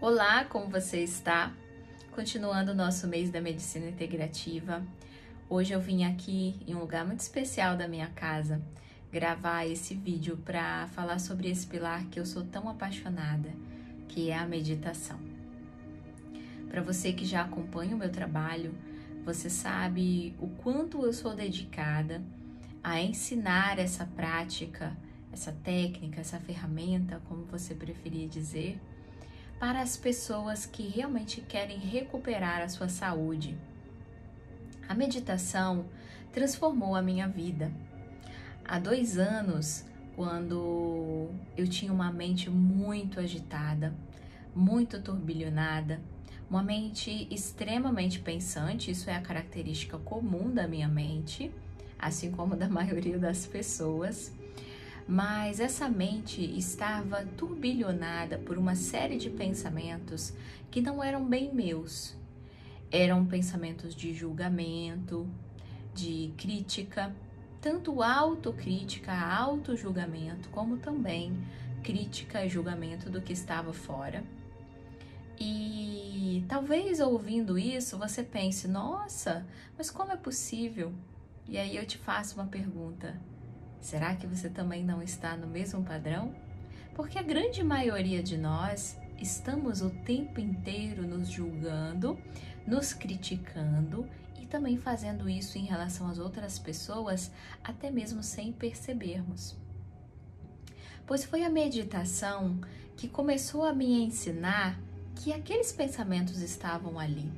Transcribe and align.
Olá, 0.00 0.44
como 0.44 0.68
você 0.68 1.02
está? 1.02 1.52
Continuando 2.12 2.70
o 2.70 2.74
nosso 2.74 3.08
mês 3.08 3.32
da 3.32 3.40
medicina 3.40 3.88
integrativa, 3.88 4.80
hoje 5.50 5.72
eu 5.72 5.80
vim 5.80 6.04
aqui 6.04 6.54
em 6.68 6.74
um 6.76 6.78
lugar 6.78 7.04
muito 7.04 7.18
especial 7.18 7.76
da 7.76 7.88
minha 7.88 8.06
casa 8.06 8.62
gravar 9.10 9.66
esse 9.66 9.96
vídeo 9.96 10.36
para 10.36 10.86
falar 10.94 11.18
sobre 11.18 11.50
esse 11.50 11.66
pilar 11.66 12.04
que 12.04 12.20
eu 12.20 12.24
sou 12.24 12.44
tão 12.44 12.68
apaixonada, 12.68 13.52
que 14.06 14.30
é 14.30 14.38
a 14.38 14.46
meditação. 14.46 15.18
Para 16.70 16.80
você 16.80 17.12
que 17.12 17.26
já 17.26 17.42
acompanha 17.42 17.96
o 17.96 17.98
meu 17.98 18.12
trabalho, 18.12 18.72
você 19.24 19.50
sabe 19.50 20.32
o 20.38 20.46
quanto 20.46 21.04
eu 21.04 21.12
sou 21.12 21.34
dedicada 21.34 22.22
a 22.84 23.02
ensinar 23.02 23.80
essa 23.80 24.06
prática, 24.06 24.96
essa 25.32 25.50
técnica, 25.50 26.20
essa 26.20 26.38
ferramenta, 26.38 27.20
como 27.28 27.46
você 27.46 27.74
preferir 27.74 28.28
dizer 28.28 28.80
para 29.58 29.80
as 29.80 29.96
pessoas 29.96 30.66
que 30.66 30.86
realmente 30.86 31.40
querem 31.40 31.78
recuperar 31.78 32.62
a 32.62 32.68
sua 32.68 32.88
saúde. 32.88 33.56
A 34.88 34.94
meditação 34.94 35.86
transformou 36.32 36.94
a 36.94 37.02
minha 37.02 37.26
vida. 37.26 37.72
Há 38.64 38.78
dois 38.78 39.18
anos, 39.18 39.84
quando 40.14 41.28
eu 41.56 41.66
tinha 41.66 41.92
uma 41.92 42.12
mente 42.12 42.48
muito 42.48 43.18
agitada, 43.18 43.92
muito 44.54 45.02
turbilhonada, 45.02 46.00
uma 46.48 46.62
mente 46.62 47.26
extremamente 47.30 48.20
pensante, 48.20 48.90
isso 48.90 49.10
é 49.10 49.16
a 49.16 49.20
característica 49.20 49.98
comum 49.98 50.50
da 50.52 50.68
minha 50.68 50.88
mente, 50.88 51.52
assim 51.98 52.30
como 52.30 52.56
da 52.56 52.68
maioria 52.70 53.18
das 53.18 53.44
pessoas 53.44 54.32
mas 55.08 55.58
essa 55.58 55.88
mente 55.88 56.42
estava 56.58 57.24
turbilhonada 57.24 58.36
por 58.36 58.58
uma 58.58 58.74
série 58.74 59.16
de 59.16 59.30
pensamentos 59.30 60.34
que 60.70 60.82
não 60.82 61.02
eram 61.02 61.24
bem 61.24 61.50
meus. 61.54 62.14
Eram 62.90 63.24
pensamentos 63.24 63.94
de 63.94 64.12
julgamento, 64.12 65.26
de 65.94 66.34
crítica, 66.36 67.14
tanto 67.58 68.02
autocrítica, 68.02 69.10
auto-julgamento, 69.12 70.50
como 70.50 70.76
também 70.76 71.34
crítica 71.82 72.44
e 72.44 72.48
julgamento 72.50 73.08
do 73.08 73.22
que 73.22 73.32
estava 73.32 73.72
fora. 73.72 74.22
E 75.40 76.44
talvez 76.48 77.00
ouvindo 77.00 77.58
isso 77.58 77.96
você 77.96 78.22
pense: 78.22 78.68
nossa, 78.68 79.46
mas 79.76 79.90
como 79.90 80.12
é 80.12 80.16
possível? 80.16 80.92
E 81.48 81.56
aí 81.56 81.76
eu 81.76 81.86
te 81.86 81.96
faço 81.96 82.34
uma 82.34 82.46
pergunta: 82.46 83.18
Será 83.80 84.14
que 84.14 84.26
você 84.26 84.48
também 84.48 84.84
não 84.84 85.02
está 85.02 85.36
no 85.36 85.46
mesmo 85.46 85.82
padrão? 85.82 86.34
Porque 86.94 87.18
a 87.18 87.22
grande 87.22 87.62
maioria 87.62 88.22
de 88.22 88.36
nós 88.36 88.98
estamos 89.20 89.82
o 89.82 89.90
tempo 89.90 90.40
inteiro 90.40 91.06
nos 91.06 91.28
julgando, 91.28 92.18
nos 92.66 92.92
criticando 92.92 94.08
e 94.40 94.46
também 94.46 94.76
fazendo 94.76 95.28
isso 95.28 95.58
em 95.58 95.64
relação 95.64 96.08
às 96.08 96.18
outras 96.18 96.58
pessoas, 96.58 97.30
até 97.62 97.90
mesmo 97.90 98.22
sem 98.22 98.52
percebermos. 98.52 99.56
Pois 101.06 101.24
foi 101.24 101.42
a 101.42 101.50
meditação 101.50 102.60
que 102.96 103.08
começou 103.08 103.64
a 103.64 103.72
me 103.72 104.04
ensinar 104.04 104.78
que 105.14 105.32
aqueles 105.32 105.72
pensamentos 105.72 106.40
estavam 106.40 106.98
ali. 106.98 107.30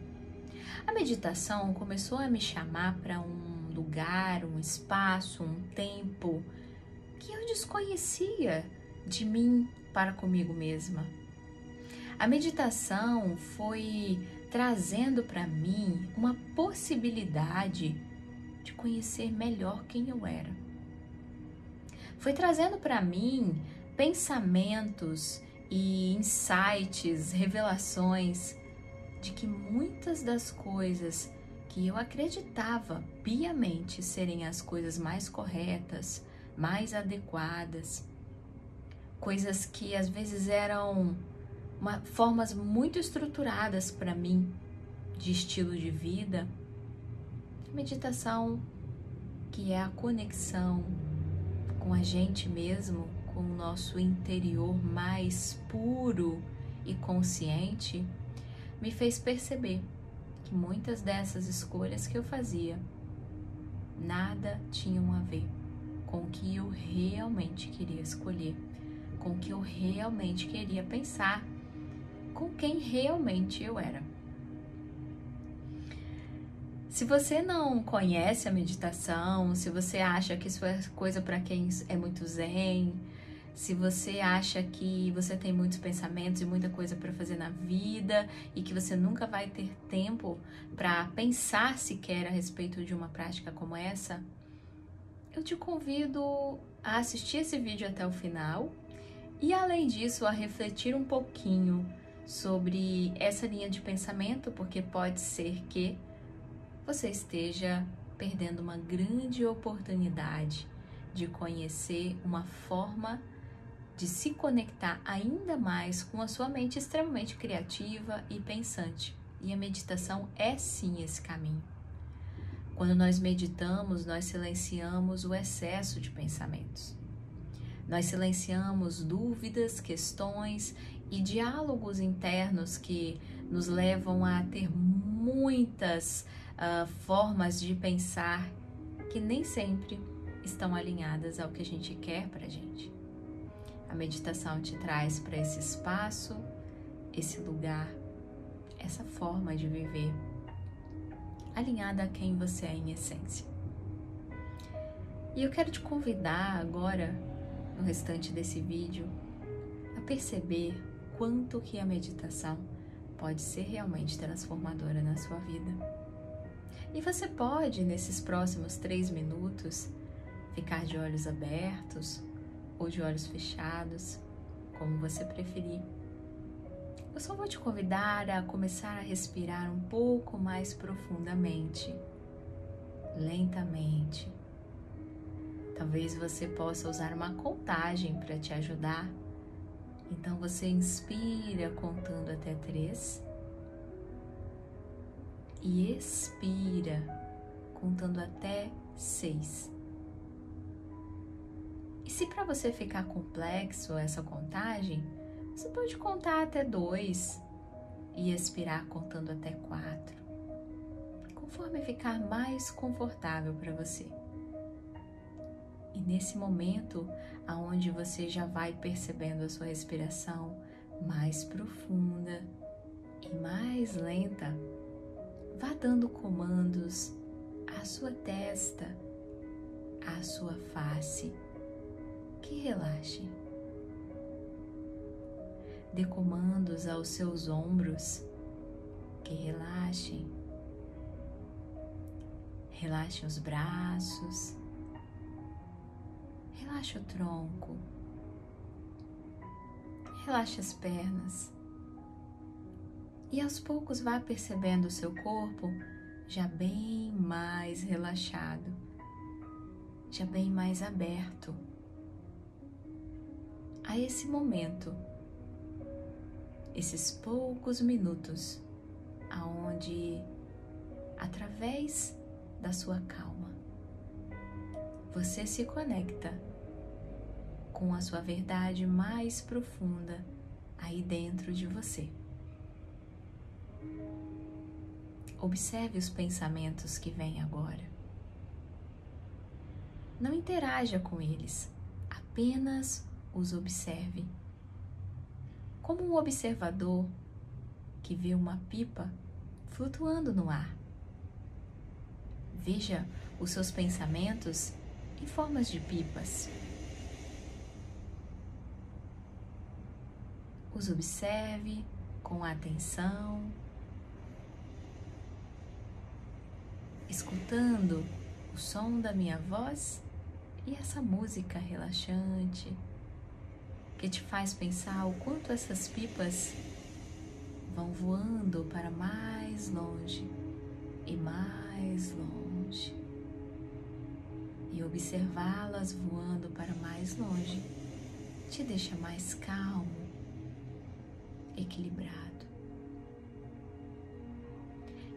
A 0.86 0.92
meditação 0.92 1.72
começou 1.72 2.18
a 2.18 2.28
me 2.28 2.40
chamar 2.40 2.96
para 2.98 3.20
um 3.20 3.49
lugar, 3.80 4.44
um 4.44 4.58
espaço, 4.58 5.42
um 5.42 5.62
tempo 5.74 6.42
que 7.18 7.32
eu 7.32 7.46
desconhecia 7.46 8.64
de 9.06 9.24
mim 9.24 9.68
para 9.92 10.12
comigo 10.12 10.52
mesma. 10.52 11.06
A 12.18 12.28
meditação 12.28 13.36
foi 13.36 14.18
trazendo 14.50 15.22
para 15.22 15.46
mim 15.46 16.08
uma 16.16 16.34
possibilidade 16.54 17.98
de 18.62 18.72
conhecer 18.74 19.32
melhor 19.32 19.84
quem 19.86 20.08
eu 20.08 20.26
era. 20.26 20.50
Foi 22.18 22.34
trazendo 22.34 22.76
para 22.76 23.00
mim 23.00 23.62
pensamentos 23.96 25.42
e 25.70 26.14
insights, 26.14 27.32
revelações 27.32 28.54
de 29.22 29.32
que 29.32 29.46
muitas 29.46 30.22
das 30.22 30.50
coisas 30.50 31.32
que 31.70 31.86
eu 31.86 31.96
acreditava 31.96 33.02
piamente 33.22 34.02
serem 34.02 34.44
as 34.44 34.60
coisas 34.60 34.98
mais 34.98 35.28
corretas, 35.28 36.22
mais 36.56 36.92
adequadas, 36.92 38.04
coisas 39.20 39.64
que 39.64 39.94
às 39.94 40.08
vezes 40.08 40.48
eram 40.48 41.16
uma, 41.80 42.00
formas 42.00 42.52
muito 42.52 42.98
estruturadas 42.98 43.90
para 43.90 44.14
mim 44.14 44.52
de 45.16 45.30
estilo 45.30 45.76
de 45.76 45.90
vida. 45.92 46.46
Meditação, 47.72 48.60
que 49.52 49.72
é 49.72 49.80
a 49.80 49.90
conexão 49.90 50.84
com 51.78 51.94
a 51.94 52.02
gente 52.02 52.48
mesmo, 52.48 53.08
com 53.32 53.40
o 53.40 53.56
nosso 53.56 53.96
interior 53.96 54.74
mais 54.74 55.56
puro 55.68 56.42
e 56.84 56.94
consciente, 56.94 58.04
me 58.82 58.90
fez 58.90 59.20
perceber 59.20 59.80
que 60.50 60.54
muitas 60.54 61.00
dessas 61.00 61.46
escolhas 61.46 62.08
que 62.08 62.18
eu 62.18 62.24
fazia 62.24 62.76
nada 63.96 64.60
tinham 64.72 65.12
a 65.14 65.20
ver 65.20 65.46
com 66.06 66.24
o 66.24 66.26
que 66.26 66.56
eu 66.56 66.68
realmente 66.68 67.68
queria 67.68 68.00
escolher, 68.00 68.56
com 69.20 69.30
o 69.30 69.38
que 69.38 69.50
eu 69.50 69.60
realmente 69.60 70.48
queria 70.48 70.82
pensar, 70.82 71.44
com 72.34 72.50
quem 72.50 72.80
realmente 72.80 73.62
eu 73.62 73.78
era. 73.78 74.02
Se 76.88 77.04
você 77.04 77.40
não 77.40 77.80
conhece 77.80 78.48
a 78.48 78.52
meditação, 78.52 79.54
se 79.54 79.70
você 79.70 79.98
acha 79.98 80.36
que 80.36 80.48
isso 80.48 80.64
é 80.64 80.80
coisa 80.96 81.22
para 81.22 81.38
quem 81.38 81.68
é 81.88 81.96
muito 81.96 82.26
zen, 82.26 82.92
se 83.60 83.74
você 83.74 84.20
acha 84.20 84.62
que 84.62 85.10
você 85.10 85.36
tem 85.36 85.52
muitos 85.52 85.76
pensamentos 85.76 86.40
e 86.40 86.46
muita 86.46 86.70
coisa 86.70 86.96
para 86.96 87.12
fazer 87.12 87.36
na 87.36 87.50
vida 87.50 88.26
e 88.56 88.62
que 88.62 88.72
você 88.72 88.96
nunca 88.96 89.26
vai 89.26 89.50
ter 89.50 89.70
tempo 89.86 90.38
para 90.74 91.04
pensar 91.14 91.76
sequer 91.76 92.26
a 92.26 92.30
respeito 92.30 92.82
de 92.82 92.94
uma 92.94 93.08
prática 93.08 93.52
como 93.52 93.76
essa, 93.76 94.24
eu 95.36 95.44
te 95.44 95.54
convido 95.56 96.58
a 96.82 96.96
assistir 96.96 97.36
esse 97.36 97.58
vídeo 97.58 97.86
até 97.86 98.06
o 98.06 98.10
final 98.10 98.72
e, 99.42 99.52
além 99.52 99.86
disso, 99.86 100.24
a 100.24 100.30
refletir 100.30 100.94
um 100.94 101.04
pouquinho 101.04 101.86
sobre 102.26 103.12
essa 103.16 103.46
linha 103.46 103.68
de 103.68 103.82
pensamento, 103.82 104.50
porque 104.50 104.80
pode 104.80 105.20
ser 105.20 105.62
que 105.68 105.98
você 106.86 107.10
esteja 107.10 107.86
perdendo 108.16 108.60
uma 108.60 108.78
grande 108.78 109.44
oportunidade 109.44 110.66
de 111.12 111.26
conhecer 111.26 112.16
uma 112.24 112.44
forma 112.44 113.20
de 114.00 114.06
se 114.06 114.30
conectar 114.30 114.98
ainda 115.04 115.58
mais 115.58 116.02
com 116.02 116.22
a 116.22 116.26
sua 116.26 116.48
mente 116.48 116.78
extremamente 116.78 117.36
criativa 117.36 118.24
e 118.30 118.40
pensante. 118.40 119.14
E 119.42 119.52
a 119.52 119.56
meditação 119.58 120.26
é 120.36 120.56
sim 120.56 121.02
esse 121.02 121.20
caminho. 121.20 121.62
Quando 122.74 122.94
nós 122.94 123.18
meditamos, 123.18 124.06
nós 124.06 124.24
silenciamos 124.24 125.26
o 125.26 125.34
excesso 125.34 126.00
de 126.00 126.10
pensamentos. 126.10 126.96
Nós 127.86 128.06
silenciamos 128.06 129.04
dúvidas, 129.04 129.80
questões 129.80 130.74
e 131.10 131.20
diálogos 131.20 132.00
internos 132.00 132.78
que 132.78 133.20
nos 133.50 133.66
levam 133.66 134.24
a 134.24 134.42
ter 134.44 134.70
muitas 134.70 136.24
uh, 136.54 136.86
formas 137.04 137.60
de 137.60 137.74
pensar 137.74 138.48
que 139.10 139.20
nem 139.20 139.44
sempre 139.44 140.00
estão 140.42 140.74
alinhadas 140.74 141.38
ao 141.38 141.50
que 141.50 141.60
a 141.60 141.66
gente 141.66 141.94
quer 141.96 142.28
para 142.28 142.46
a 142.46 142.48
gente. 142.48 142.99
A 143.90 143.94
meditação 143.94 144.60
te 144.60 144.78
traz 144.78 145.18
para 145.18 145.36
esse 145.36 145.58
espaço, 145.58 146.36
esse 147.12 147.40
lugar, 147.40 147.88
essa 148.78 149.02
forma 149.02 149.56
de 149.56 149.66
viver, 149.66 150.12
alinhada 151.56 152.04
a 152.04 152.08
quem 152.08 152.36
você 152.36 152.66
é 152.66 152.74
em 152.76 152.92
essência. 152.92 153.44
E 155.34 155.42
eu 155.42 155.50
quero 155.50 155.72
te 155.72 155.80
convidar 155.80 156.60
agora, 156.60 157.12
no 157.76 157.82
restante 157.82 158.32
desse 158.32 158.60
vídeo, 158.60 159.08
a 159.98 160.00
perceber 160.02 160.80
quanto 161.18 161.60
que 161.60 161.80
a 161.80 161.84
meditação 161.84 162.58
pode 163.18 163.42
ser 163.42 163.62
realmente 163.62 164.16
transformadora 164.16 165.02
na 165.02 165.16
sua 165.16 165.38
vida. 165.40 165.70
E 166.94 167.00
você 167.00 167.26
pode, 167.26 167.82
nesses 167.82 168.20
próximos 168.20 168.76
três 168.76 169.10
minutos, 169.10 169.90
ficar 170.54 170.84
de 170.84 170.96
olhos 170.96 171.26
abertos 171.26 172.22
ou 172.80 172.88
de 172.88 173.00
olhos 173.02 173.26
fechados, 173.26 174.18
como 174.76 174.98
você 174.98 175.24
preferir. 175.24 175.80
Eu 177.14 177.20
só 177.20 177.34
vou 177.34 177.46
te 177.46 177.58
convidar 177.58 178.30
a 178.30 178.42
começar 178.42 178.98
a 178.98 179.00
respirar 179.02 179.70
um 179.70 179.80
pouco 179.80 180.38
mais 180.38 180.72
profundamente, 180.72 181.94
lentamente. 183.16 184.26
Talvez 185.76 186.16
você 186.16 186.48
possa 186.48 186.88
usar 186.88 187.12
uma 187.12 187.34
contagem 187.34 188.18
para 188.18 188.38
te 188.38 188.52
ajudar 188.52 189.08
Então 190.10 190.36
você 190.36 190.66
inspira 190.66 191.70
contando 191.70 192.30
até 192.30 192.54
três 192.54 193.22
e 195.62 195.96
expira 195.96 197.02
contando 197.74 198.18
até 198.18 198.70
seis. 198.96 199.70
E 202.10 202.12
se 202.12 202.26
para 202.26 202.42
você 202.42 202.72
ficar 202.72 203.04
complexo 203.04 203.96
essa 203.96 204.20
contagem, 204.20 205.00
você 205.54 205.68
pode 205.68 205.96
contar 205.96 206.42
até 206.42 206.64
dois 206.64 207.40
e 208.16 208.34
expirar 208.34 208.84
contando 208.86 209.30
até 209.30 209.52
quatro, 209.52 210.16
conforme 211.36 211.80
ficar 211.82 212.18
mais 212.18 212.68
confortável 212.68 213.54
para 213.54 213.72
você. 213.72 214.10
E 215.94 216.00
nesse 216.00 216.36
momento, 216.36 217.08
aonde 217.46 217.92
você 217.92 218.28
já 218.28 218.44
vai 218.44 218.72
percebendo 218.72 219.44
a 219.44 219.48
sua 219.48 219.66
respiração 219.66 220.60
mais 221.06 221.44
profunda 221.44 222.42
e 223.22 223.32
mais 223.36 223.94
lenta, 223.94 224.52
vá 225.60 225.72
dando 225.80 226.08
comandos 226.08 227.14
à 227.80 227.84
sua 227.84 228.10
testa, 228.10 228.96
à 230.04 230.20
sua 230.24 230.56
face, 230.74 231.32
que 232.50 232.56
relaxe. 232.56 233.22
Dê 235.94 236.04
comandos 236.04 236.88
aos 236.88 237.06
seus 237.06 237.48
ombros, 237.48 238.24
que 239.22 239.34
relaxem. 239.34 240.28
Relaxe 242.70 243.24
os 243.24 243.38
braços, 243.38 244.56
relaxe 246.54 246.98
o 246.98 247.04
tronco, 247.04 247.76
relaxe 250.24 250.58
as 250.58 250.72
pernas. 250.72 251.52
E 253.30 253.40
aos 253.40 253.60
poucos 253.60 254.00
vá 254.00 254.18
percebendo 254.18 254.86
o 254.86 254.90
seu 254.90 255.14
corpo 255.22 255.68
já 256.26 256.48
bem 256.48 257.12
mais 257.12 257.82
relaxado, 257.82 258.72
já 260.10 260.26
bem 260.26 260.50
mais 260.50 260.82
aberto 260.82 261.54
a 263.90 263.98
esse 263.98 264.28
momento, 264.28 264.94
esses 266.76 267.10
poucos 267.10 267.80
minutos, 267.80 268.62
aonde 269.28 270.22
através 271.18 272.16
da 272.62 272.72
sua 272.72 273.00
calma 273.00 273.50
você 275.12 275.44
se 275.44 275.64
conecta 275.64 276.40
com 277.72 277.92
a 277.92 278.00
sua 278.00 278.20
verdade 278.20 278.86
mais 278.86 279.40
profunda 279.40 280.24
aí 280.78 281.02
dentro 281.02 281.52
de 281.52 281.66
você. 281.66 282.08
Observe 285.40 285.98
os 285.98 286.08
pensamentos 286.08 286.96
que 286.96 287.10
vêm 287.10 287.42
agora. 287.42 287.90
Não 290.20 290.32
interaja 290.32 291.00
com 291.00 291.20
eles, 291.20 291.68
apenas 292.08 293.09
os 293.32 293.52
observe. 293.52 294.24
Como 295.82 296.04
um 296.04 296.16
observador 296.16 297.06
que 298.02 298.14
vê 298.14 298.34
uma 298.34 298.58
pipa 298.68 299.10
flutuando 299.70 300.32
no 300.32 300.50
ar. 300.50 300.74
Veja 302.54 303.06
os 303.38 303.50
seus 303.50 303.70
pensamentos 303.70 304.72
em 305.22 305.26
formas 305.26 305.68
de 305.68 305.80
pipas. 305.80 306.48
Os 310.74 310.88
observe 310.88 311.84
com 312.22 312.44
atenção 312.44 313.50
escutando 317.08 318.06
o 318.54 318.58
som 318.58 319.00
da 319.00 319.12
minha 319.12 319.38
voz 319.38 320.00
e 320.66 320.74
essa 320.76 321.02
música 321.02 321.58
relaxante 321.58 322.72
que 324.00 324.08
te 324.08 324.22
faz 324.22 324.54
pensar 324.54 325.04
o 325.06 325.12
quanto 325.12 325.52
essas 325.52 325.86
pipas 325.86 326.54
vão 327.76 327.92
voando 327.92 328.64
para 328.64 328.90
mais 328.90 329.68
longe 329.68 330.26
e 331.06 331.14
mais 331.14 332.10
longe. 332.12 332.96
E 334.72 334.82
observá-las 334.82 335.92
voando 335.92 336.48
para 336.48 336.74
mais 336.76 337.18
longe 337.18 337.62
te 338.50 338.62
deixa 338.62 338.96
mais 338.96 339.34
calmo, 339.34 340.08
equilibrado. 341.54 342.46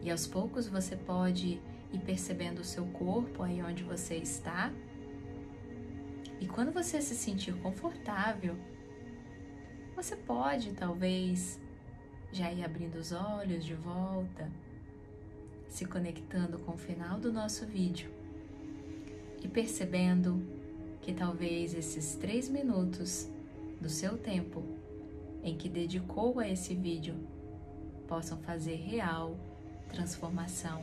E 0.02 0.10
aos 0.10 0.26
poucos 0.26 0.68
você 0.68 0.94
pode 0.94 1.58
e 1.90 1.98
percebendo 1.98 2.58
o 2.58 2.64
seu 2.64 2.84
corpo 2.88 3.42
aí 3.42 3.62
onde 3.62 3.82
você 3.82 4.16
está. 4.16 4.70
E 6.38 6.46
quando 6.46 6.70
você 6.70 7.00
se 7.00 7.14
sentir 7.14 7.54
confortável, 7.62 8.54
você 9.94 10.16
pode 10.16 10.72
talvez 10.72 11.60
já 12.32 12.52
ir 12.52 12.64
abrindo 12.64 12.96
os 12.96 13.12
olhos 13.12 13.64
de 13.64 13.74
volta, 13.74 14.50
se 15.68 15.84
conectando 15.84 16.58
com 16.58 16.72
o 16.72 16.78
final 16.78 17.18
do 17.18 17.32
nosso 17.32 17.64
vídeo 17.64 18.10
e 19.42 19.48
percebendo 19.48 20.42
que 21.00 21.12
talvez 21.12 21.74
esses 21.74 22.16
três 22.16 22.48
minutos 22.48 23.28
do 23.80 23.88
seu 23.88 24.18
tempo 24.18 24.64
em 25.42 25.56
que 25.56 25.68
dedicou 25.68 26.40
a 26.40 26.48
esse 26.48 26.74
vídeo 26.74 27.14
possam 28.08 28.38
fazer 28.38 28.76
real 28.76 29.36
transformação 29.88 30.82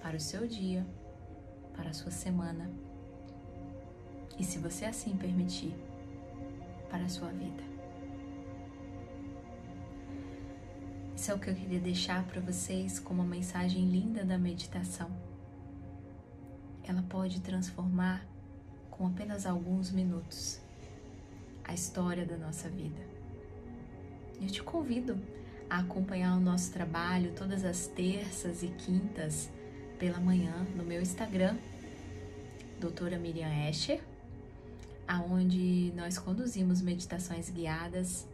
para 0.00 0.16
o 0.16 0.20
seu 0.20 0.46
dia, 0.46 0.86
para 1.74 1.90
a 1.90 1.94
sua 1.94 2.12
semana 2.12 2.70
e, 4.38 4.44
se 4.44 4.58
você 4.58 4.84
assim 4.84 5.16
permitir, 5.16 5.74
para 6.90 7.04
a 7.04 7.08
sua 7.08 7.28
vida. 7.28 7.75
Isso 11.16 11.30
é 11.30 11.34
o 11.34 11.38
que 11.38 11.48
eu 11.48 11.54
queria 11.54 11.80
deixar 11.80 12.22
para 12.26 12.42
vocês 12.42 12.98
como 12.98 13.22
uma 13.22 13.28
mensagem 13.28 13.88
linda 13.88 14.22
da 14.22 14.36
meditação. 14.36 15.10
Ela 16.84 17.02
pode 17.08 17.40
transformar 17.40 18.22
com 18.90 19.06
apenas 19.06 19.46
alguns 19.46 19.90
minutos 19.90 20.60
a 21.64 21.72
história 21.72 22.26
da 22.26 22.36
nossa 22.36 22.68
vida. 22.68 23.00
Eu 24.42 24.46
te 24.48 24.62
convido 24.62 25.18
a 25.70 25.78
acompanhar 25.78 26.36
o 26.36 26.40
nosso 26.40 26.70
trabalho 26.70 27.32
todas 27.34 27.64
as 27.64 27.86
terças 27.86 28.62
e 28.62 28.68
quintas 28.68 29.48
pela 29.98 30.20
manhã 30.20 30.66
no 30.76 30.84
meu 30.84 31.00
Instagram, 31.00 31.56
doutora 32.78 33.18
Miriam 33.18 33.50
Escher, 33.70 34.02
aonde 35.08 35.94
nós 35.96 36.18
conduzimos 36.18 36.82
meditações 36.82 37.48
guiadas 37.48 38.28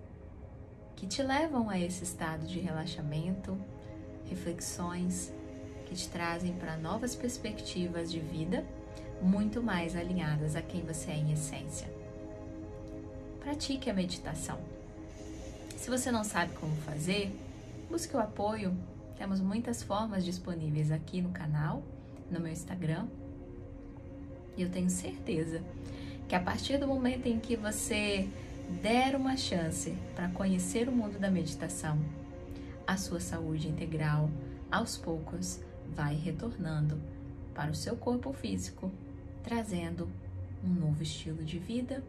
que 0.96 1.06
te 1.06 1.22
levam 1.22 1.68
a 1.68 1.78
esse 1.78 2.04
estado 2.04 2.46
de 2.46 2.58
relaxamento, 2.60 3.56
reflexões 4.28 5.32
que 5.86 5.94
te 5.94 6.08
trazem 6.08 6.54
para 6.54 6.76
novas 6.76 7.14
perspectivas 7.14 8.10
de 8.10 8.20
vida, 8.20 8.64
muito 9.20 9.62
mais 9.62 9.94
alinhadas 9.94 10.56
a 10.56 10.62
quem 10.62 10.82
você 10.82 11.10
é 11.10 11.16
em 11.16 11.32
essência. 11.32 11.88
Pratique 13.40 13.90
a 13.90 13.94
meditação. 13.94 14.58
Se 15.76 15.90
você 15.90 16.10
não 16.10 16.22
sabe 16.22 16.54
como 16.54 16.74
fazer, 16.76 17.36
busque 17.90 18.16
o 18.16 18.20
apoio 18.20 18.76
temos 19.22 19.40
muitas 19.40 19.84
formas 19.84 20.24
disponíveis 20.24 20.90
aqui 20.90 21.22
no 21.22 21.28
canal, 21.30 21.80
no 22.28 22.40
meu 22.40 22.50
Instagram. 22.50 23.06
E 24.56 24.62
eu 24.62 24.68
tenho 24.68 24.90
certeza 24.90 25.62
que 26.28 26.34
a 26.34 26.40
partir 26.40 26.76
do 26.76 26.88
momento 26.88 27.26
em 27.26 27.38
que 27.38 27.54
você 27.54 28.28
der 28.80 29.14
uma 29.14 29.36
chance 29.36 29.94
para 30.14 30.28
conhecer 30.28 30.88
o 30.88 30.92
mundo 30.92 31.18
da 31.18 31.30
meditação, 31.30 31.98
a 32.86 32.96
sua 32.96 33.20
saúde 33.20 33.68
integral, 33.68 34.30
aos 34.70 34.96
poucos, 34.96 35.60
vai 35.94 36.14
retornando 36.14 37.00
para 37.54 37.70
o 37.70 37.74
seu 37.74 37.96
corpo 37.96 38.32
físico, 38.32 38.90
trazendo 39.42 40.08
um 40.64 40.68
novo 40.68 41.02
estilo 41.02 41.44
de 41.44 41.58
vida, 41.58 42.02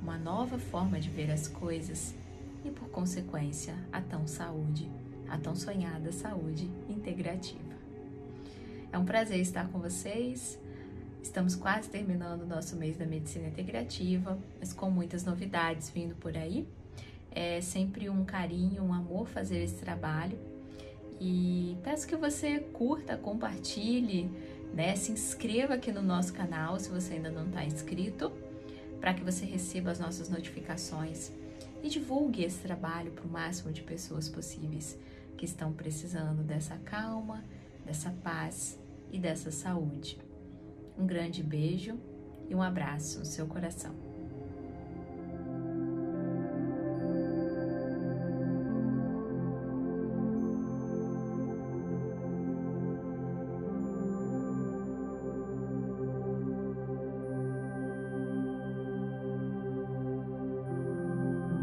uma 0.00 0.16
nova 0.16 0.58
forma 0.58 0.98
de 0.98 1.10
ver 1.10 1.30
as 1.30 1.48
coisas 1.48 2.14
e, 2.64 2.70
por 2.70 2.88
consequência, 2.88 3.74
a 3.92 4.00
tão 4.00 4.26
saúde 4.26 4.88
a 5.28 5.36
tão 5.36 5.54
sonhada 5.54 6.10
saúde 6.10 6.70
integrativa. 6.88 7.76
É 8.90 8.98
um 8.98 9.04
prazer 9.04 9.38
estar 9.40 9.68
com 9.68 9.78
vocês. 9.78 10.58
Estamos 11.22 11.54
quase 11.54 11.88
terminando 11.88 12.42
o 12.42 12.46
nosso 12.46 12.76
mês 12.76 12.96
da 12.96 13.04
medicina 13.04 13.48
integrativa, 13.48 14.38
mas 14.58 14.72
com 14.72 14.90
muitas 14.90 15.24
novidades 15.24 15.90
vindo 15.90 16.14
por 16.14 16.36
aí. 16.36 16.66
É 17.30 17.60
sempre 17.60 18.08
um 18.08 18.24
carinho, 18.24 18.82
um 18.82 18.92
amor 18.92 19.28
fazer 19.28 19.62
esse 19.62 19.76
trabalho. 19.76 20.38
E 21.20 21.76
peço 21.82 22.06
que 22.06 22.16
você 22.16 22.60
curta, 22.60 23.16
compartilhe, 23.16 24.30
né? 24.72 24.94
Se 24.96 25.12
inscreva 25.12 25.74
aqui 25.74 25.92
no 25.92 26.02
nosso 26.02 26.32
canal 26.32 26.78
se 26.78 26.88
você 26.88 27.14
ainda 27.14 27.30
não 27.30 27.46
está 27.46 27.64
inscrito, 27.64 28.32
para 29.00 29.12
que 29.12 29.22
você 29.22 29.44
receba 29.44 29.90
as 29.90 29.98
nossas 29.98 30.28
notificações 30.28 31.32
e 31.82 31.88
divulgue 31.88 32.44
esse 32.44 32.58
trabalho 32.58 33.10
para 33.12 33.24
o 33.24 33.28
máximo 33.28 33.72
de 33.72 33.82
pessoas 33.82 34.28
possíveis 34.28 34.98
que 35.36 35.44
estão 35.44 35.72
precisando 35.72 36.42
dessa 36.42 36.76
calma, 36.78 37.44
dessa 37.84 38.10
paz 38.22 38.78
e 39.12 39.18
dessa 39.18 39.50
saúde. 39.50 40.18
Um 40.98 41.06
grande 41.06 41.42
beijo 41.42 41.96
e 42.48 42.54
um 42.54 42.62
abraço 42.62 43.20
no 43.20 43.24
seu 43.24 43.46
coração. 43.46 43.94